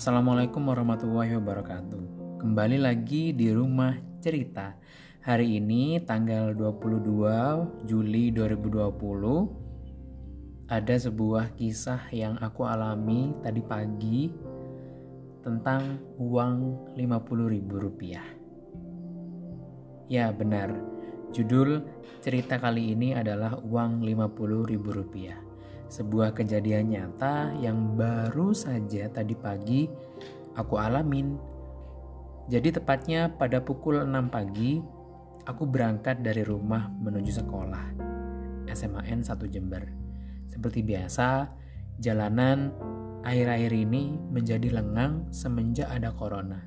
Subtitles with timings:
[0.00, 2.40] Assalamualaikum warahmatullahi wabarakatuh.
[2.40, 3.92] Kembali lagi di rumah
[4.24, 4.72] cerita.
[5.20, 14.32] Hari ini tanggal 22 Juli 2020 ada sebuah kisah yang aku alami tadi pagi
[15.44, 18.24] tentang uang 50 ribu rupiah.
[20.08, 20.80] Ya benar,
[21.28, 21.84] judul
[22.24, 25.49] cerita kali ini adalah uang 50 ribu rupiah
[25.90, 29.90] sebuah kejadian nyata yang baru saja tadi pagi
[30.54, 31.34] aku alamin.
[32.46, 34.78] Jadi tepatnya pada pukul 6 pagi,
[35.46, 37.84] aku berangkat dari rumah menuju sekolah.
[38.70, 39.82] SMAN 1 Jember.
[40.46, 41.50] Seperti biasa,
[41.98, 42.70] jalanan
[43.26, 46.62] akhir-akhir ini menjadi lengang semenjak ada corona.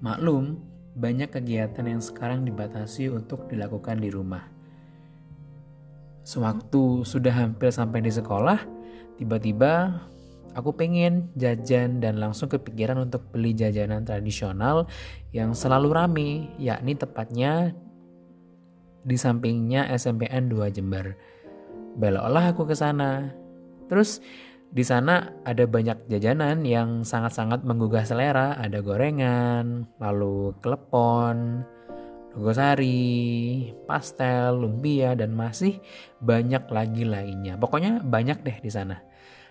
[0.00, 0.60] Maklum,
[0.96, 4.59] banyak kegiatan yang sekarang dibatasi untuk dilakukan di rumah
[6.22, 8.60] Sewaktu sudah hampir sampai di sekolah,
[9.16, 10.00] tiba-tiba
[10.54, 14.86] aku pengen jajan dan langsung kepikiran untuk beli jajanan tradisional
[15.30, 17.72] yang selalu rame, yakni tepatnya
[19.00, 21.16] di sampingnya SMPN 2 Jember.
[21.96, 23.32] Beloklah aku ke sana.
[23.88, 24.20] Terus
[24.70, 31.66] di sana ada banyak jajanan yang sangat-sangat menggugah selera, ada gorengan, lalu klepon,
[32.30, 35.82] Nogosari, pastel, lumpia, dan masih
[36.22, 37.58] banyak lagi lainnya.
[37.58, 39.02] Pokoknya banyak deh di sana.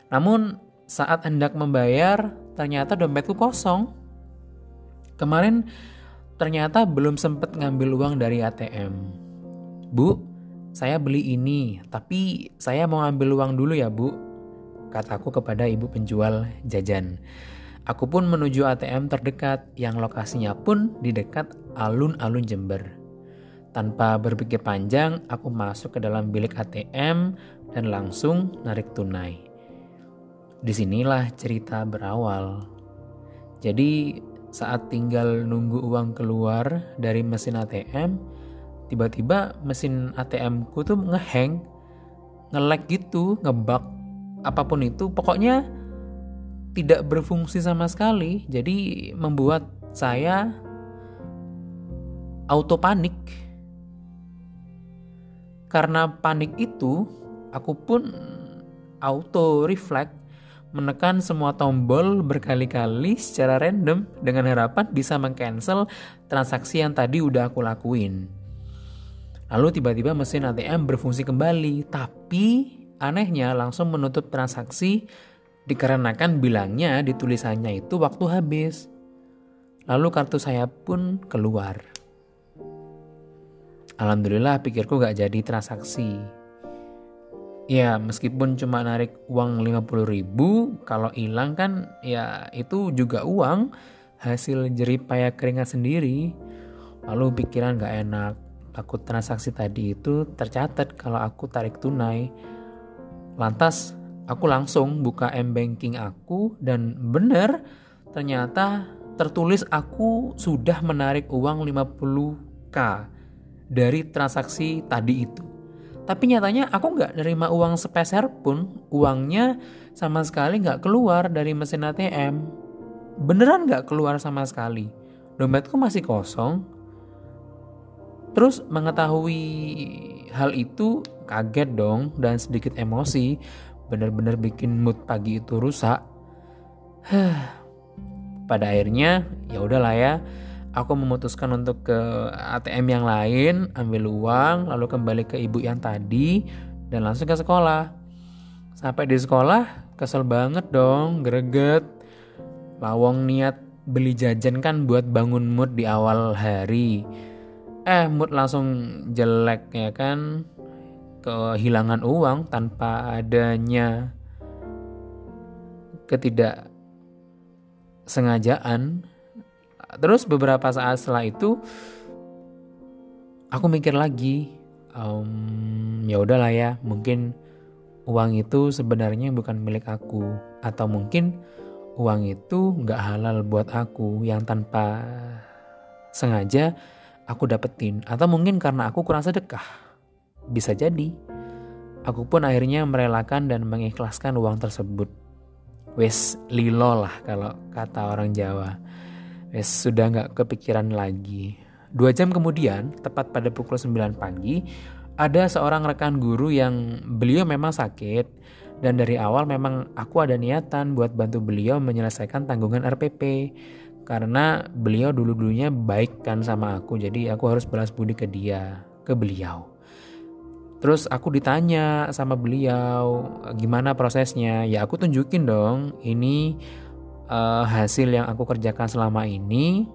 [0.08, 0.55] Namun
[0.88, 3.91] saat hendak membayar, ternyata dompetku kosong.
[5.19, 5.67] Kemarin
[6.39, 8.95] ternyata belum sempat ngambil uang dari ATM.
[9.91, 10.16] Bu,
[10.71, 14.16] saya beli ini, tapi saya mau ambil uang dulu ya bu,
[14.95, 17.19] kataku kepada ibu penjual jajan.
[17.83, 22.81] Aku pun menuju ATM terdekat yang lokasinya pun di dekat alun-alun Jember.
[23.69, 27.37] Tanpa berpikir panjang, aku masuk ke dalam bilik ATM
[27.73, 29.37] dan langsung narik tunai.
[30.59, 32.65] Di sinilah cerita berawal.
[33.61, 34.17] Jadi
[34.49, 38.17] saat tinggal nunggu uang keluar dari mesin ATM,
[38.89, 41.61] tiba-tiba mesin ATM ku tuh ngeheng,
[42.49, 43.85] nge-lag gitu, ngebug,
[44.41, 45.13] apa pun itu.
[45.13, 45.69] Pokoknya
[46.73, 50.53] tidak berfungsi sama sekali, jadi membuat saya
[52.49, 53.14] auto panik.
[55.70, 57.05] Karena panik itu,
[57.54, 58.10] aku pun
[58.99, 60.17] auto reflect
[60.73, 65.86] menekan semua tombol berkali-kali secara random dengan harapan bisa mengcancel
[66.30, 68.26] transaksi yang tadi udah aku lakuin.
[69.49, 75.09] Lalu tiba-tiba mesin ATM berfungsi kembali, tapi anehnya langsung menutup transaksi
[75.70, 78.89] Dikarenakan bilangnya di tulisannya itu waktu habis.
[79.86, 81.77] Lalu kartu saya pun keluar.
[83.99, 86.17] Alhamdulillah pikirku gak jadi transaksi.
[87.70, 93.76] Ya meskipun cuma narik uang 50 ribu, kalau hilang kan ya itu juga uang
[94.17, 96.33] hasil jerih payah keringat sendiri.
[97.05, 98.33] Lalu pikiran gak enak,
[98.73, 102.32] takut transaksi tadi itu tercatat kalau aku tarik tunai.
[103.38, 103.99] Lantas
[104.30, 107.65] Aku langsung buka m-banking aku dan bener
[108.14, 108.86] ternyata
[109.17, 112.77] tertulis aku sudah menarik uang 50k
[113.69, 115.45] dari transaksi tadi itu.
[116.09, 119.61] Tapi nyatanya aku nggak nerima uang sepeser pun, uangnya
[119.93, 122.41] sama sekali nggak keluar dari mesin ATM.
[123.21, 124.89] Beneran nggak keluar sama sekali.
[125.37, 126.65] Dompetku masih kosong.
[128.33, 129.41] Terus mengetahui
[130.33, 133.38] hal itu kaget dong dan sedikit emosi
[133.89, 136.01] benar-benar bikin mood pagi itu rusak.
[138.50, 140.13] Pada akhirnya ya udahlah ya,
[140.79, 142.00] aku memutuskan untuk ke
[142.31, 146.47] ATM yang lain, ambil uang, lalu kembali ke ibu yang tadi
[146.88, 147.91] dan langsung ke sekolah.
[148.79, 151.83] Sampai di sekolah kesel banget dong, greget.
[152.79, 157.03] Lawong niat beli jajan kan buat bangun mood di awal hari.
[157.83, 158.71] Eh mood langsung
[159.11, 160.47] jelek ya kan
[161.19, 164.15] kehilangan uang tanpa adanya
[166.07, 169.03] ketidaksengajaan.
[169.97, 171.57] Terus beberapa saat setelah itu
[173.50, 174.53] aku mikir lagi,
[174.94, 177.33] um, ya udahlah ya, mungkin
[178.06, 180.25] uang itu sebenarnya bukan milik aku
[180.62, 181.38] atau mungkin
[181.97, 185.01] uang itu nggak halal buat aku yang tanpa
[186.13, 186.74] sengaja
[187.30, 189.62] aku dapetin atau mungkin karena aku kurang sedekah
[190.50, 191.13] bisa jadi.
[192.07, 195.12] Aku pun akhirnya merelakan dan mengikhlaskan uang tersebut.
[196.00, 198.80] Wes lilo lah kalau kata orang Jawa.
[199.49, 201.57] Wes sudah nggak kepikiran lagi.
[201.89, 204.61] Dua jam kemudian, tepat pada pukul 9 pagi,
[205.17, 208.25] ada seorang rekan guru yang beliau memang sakit
[208.79, 213.51] Dan dari awal memang aku ada niatan buat bantu beliau menyelesaikan tanggungan RPP.
[214.07, 219.13] Karena beliau dulu-dulunya baik kan sama aku, jadi aku harus balas budi ke dia, ke
[219.13, 219.69] beliau.
[220.79, 223.27] Terus aku ditanya sama beliau
[223.59, 224.63] gimana prosesnya.
[224.63, 226.55] Ya aku tunjukin dong, ini
[227.29, 229.85] uh, hasil yang aku kerjakan selama ini.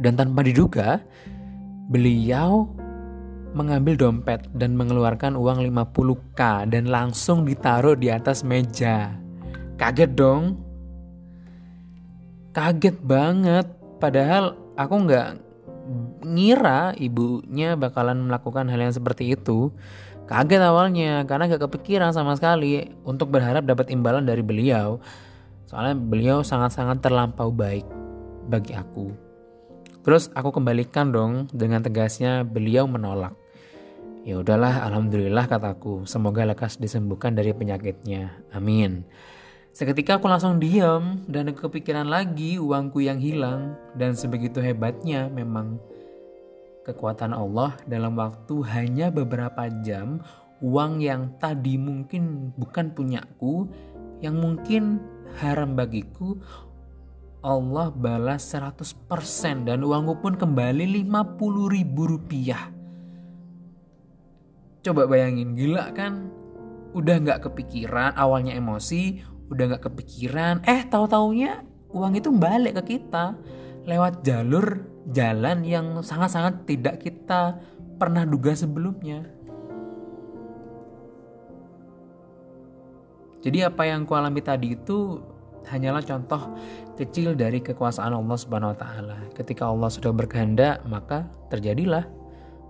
[0.00, 0.98] Dan tanpa diduga,
[1.92, 2.66] beliau
[3.52, 9.12] mengambil dompet dan mengeluarkan uang 50k dan langsung ditaruh di atas meja.
[9.76, 10.56] Kaget dong.
[12.56, 13.68] Kaget banget.
[14.00, 15.28] Padahal aku nggak
[16.22, 19.70] ngira ibunya bakalan melakukan hal yang seperti itu.
[20.30, 25.02] Kaget awalnya karena gak kepikiran sama sekali untuk berharap dapat imbalan dari beliau.
[25.72, 27.88] Soalnya beliau sangat-sangat terlampau baik
[28.44, 29.08] bagi aku.
[30.04, 33.32] Terus aku kembalikan dong dengan tegasnya beliau menolak.
[34.28, 36.04] Ya udahlah, alhamdulillah kataku.
[36.04, 38.36] Semoga lekas disembuhkan dari penyakitnya.
[38.52, 39.08] Amin.
[39.72, 45.80] Seketika aku langsung diam dan kepikiran lagi uangku yang hilang dan sebegitu hebatnya memang
[46.84, 50.20] kekuatan Allah dalam waktu hanya beberapa jam
[50.60, 53.64] uang yang tadi mungkin bukan punyaku
[54.20, 55.00] yang mungkin
[55.40, 56.36] haram bagiku
[57.42, 62.82] Allah balas 100% dan uangku pun kembali 50 ribu rupiah
[64.82, 66.26] Coba bayangin, gila kan?
[66.90, 71.62] Udah nggak kepikiran, awalnya emosi, udah nggak kepikiran, eh tahu-taunya
[71.94, 73.38] uang itu balik ke kita
[73.86, 74.82] lewat jalur
[75.14, 77.62] jalan yang sangat-sangat tidak kita
[77.94, 79.22] pernah duga sebelumnya.
[83.42, 85.18] Jadi apa yang kualami tadi itu
[85.66, 86.54] hanyalah contoh
[86.94, 89.18] kecil dari kekuasaan Allah Subhanahu wa taala.
[89.34, 92.06] Ketika Allah sudah berkehendak, maka terjadilah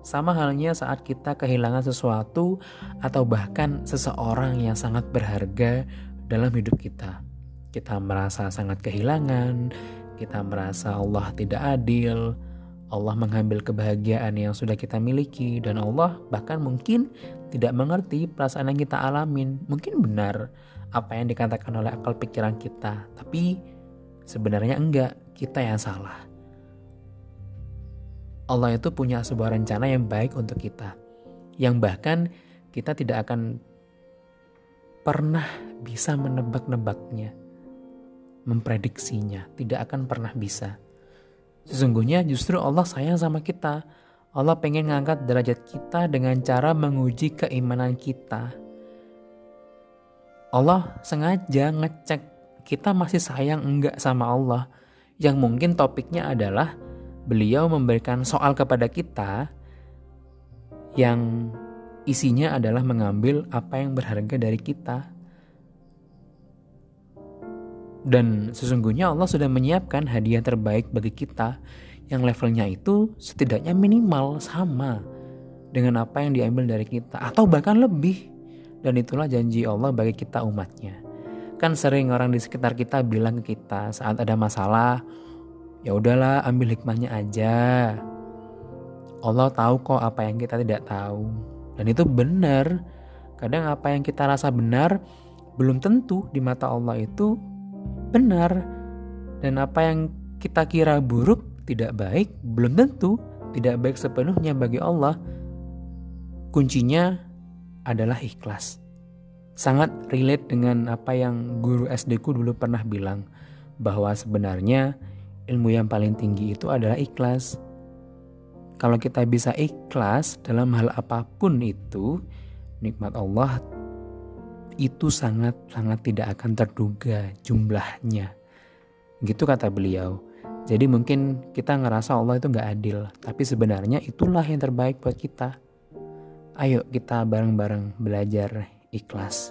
[0.02, 2.58] sama halnya saat kita kehilangan sesuatu
[2.98, 5.86] atau bahkan seseorang yang sangat berharga
[6.26, 7.22] dalam hidup kita.
[7.72, 9.72] Kita merasa sangat kehilangan,
[10.18, 12.36] kita merasa Allah tidak adil,
[12.92, 17.08] Allah mengambil kebahagiaan yang sudah kita miliki dan Allah bahkan mungkin
[17.48, 19.56] tidak mengerti perasaan yang kita alamin.
[19.64, 20.52] Mungkin benar
[20.92, 23.56] apa yang dikatakan oleh akal pikiran kita, tapi
[24.28, 26.28] sebenarnya enggak, kita yang salah.
[28.52, 30.92] Allah itu punya sebuah rencana yang baik untuk kita.
[31.56, 32.18] Yang bahkan
[32.76, 33.56] kita tidak akan
[35.00, 35.48] pernah
[35.80, 37.32] bisa menebak-nebaknya.
[38.44, 39.48] Memprediksinya.
[39.56, 40.76] Tidak akan pernah bisa.
[41.68, 43.86] Sesungguhnya justru Allah sayang sama kita.
[44.32, 48.56] Allah pengen ngangkat derajat kita dengan cara menguji keimanan kita.
[50.52, 52.20] Allah sengaja ngecek
[52.64, 54.72] kita masih sayang enggak sama Allah.
[55.20, 56.74] Yang mungkin topiknya adalah
[57.28, 59.52] beliau memberikan soal kepada kita
[60.98, 61.52] yang
[62.08, 65.11] isinya adalah mengambil apa yang berharga dari kita.
[68.02, 71.62] Dan sesungguhnya Allah sudah menyiapkan hadiah terbaik bagi kita
[72.10, 75.00] yang levelnya itu setidaknya minimal sama
[75.70, 78.28] dengan apa yang diambil dari kita atau bahkan lebih.
[78.82, 80.98] Dan itulah janji Allah bagi kita umatnya.
[81.62, 84.98] Kan sering orang di sekitar kita bilang ke kita saat ada masalah,
[85.86, 87.54] ya udahlah ambil hikmahnya aja.
[89.22, 91.30] Allah tahu kok apa yang kita tidak tahu.
[91.78, 92.82] Dan itu benar.
[93.38, 94.98] Kadang apa yang kita rasa benar
[95.54, 97.38] belum tentu di mata Allah itu
[98.12, 98.52] benar.
[99.42, 103.16] Dan apa yang kita kira buruk tidak baik belum tentu
[103.52, 105.16] tidak baik sepenuhnya bagi Allah.
[106.52, 107.16] Kuncinya
[107.88, 108.80] adalah ikhlas.
[109.56, 113.28] Sangat relate dengan apa yang guru SD ku dulu pernah bilang
[113.76, 114.96] bahwa sebenarnya
[115.48, 117.60] ilmu yang paling tinggi itu adalah ikhlas.
[118.80, 122.18] Kalau kita bisa ikhlas dalam hal apa pun itu,
[122.82, 123.62] nikmat Allah
[124.76, 128.32] itu sangat-sangat tidak akan terduga jumlahnya.
[129.22, 130.20] Gitu kata beliau.
[130.68, 135.58] Jadi mungkin kita ngerasa Allah itu nggak adil, tapi sebenarnya itulah yang terbaik buat kita.
[136.54, 139.50] Ayo kita bareng-bareng belajar ikhlas.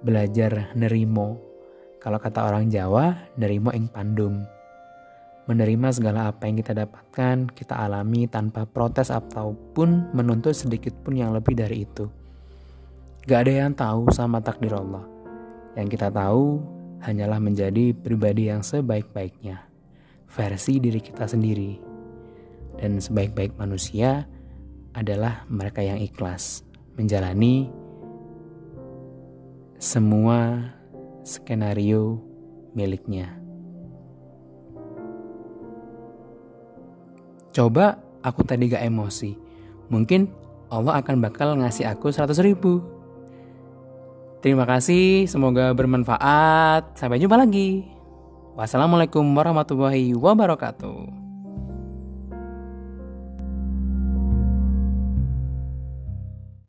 [0.00, 1.36] Belajar nerimo.
[1.98, 4.46] Kalau kata orang Jawa, nerimo ing pandum
[5.48, 11.32] menerima segala apa yang kita dapatkan, kita alami tanpa protes ataupun menuntut sedikit pun yang
[11.32, 12.17] lebih dari itu.
[13.28, 15.04] Gak ada yang tahu sama takdir Allah.
[15.76, 16.64] Yang kita tahu
[17.04, 19.68] hanyalah menjadi pribadi yang sebaik-baiknya,
[20.32, 21.76] versi diri kita sendiri.
[22.80, 24.24] Dan sebaik-baik manusia
[24.96, 26.64] adalah mereka yang ikhlas
[26.96, 27.68] menjalani
[29.76, 30.72] semua
[31.20, 32.24] skenario
[32.72, 33.28] miliknya.
[37.52, 39.36] Coba aku tadi gak emosi.
[39.92, 40.32] Mungkin
[40.72, 42.96] Allah akan bakal ngasih aku 100 ribu.
[44.38, 46.94] Terima kasih, semoga bermanfaat.
[46.94, 47.90] Sampai jumpa lagi.
[48.54, 51.17] Wassalamualaikum warahmatullahi wabarakatuh.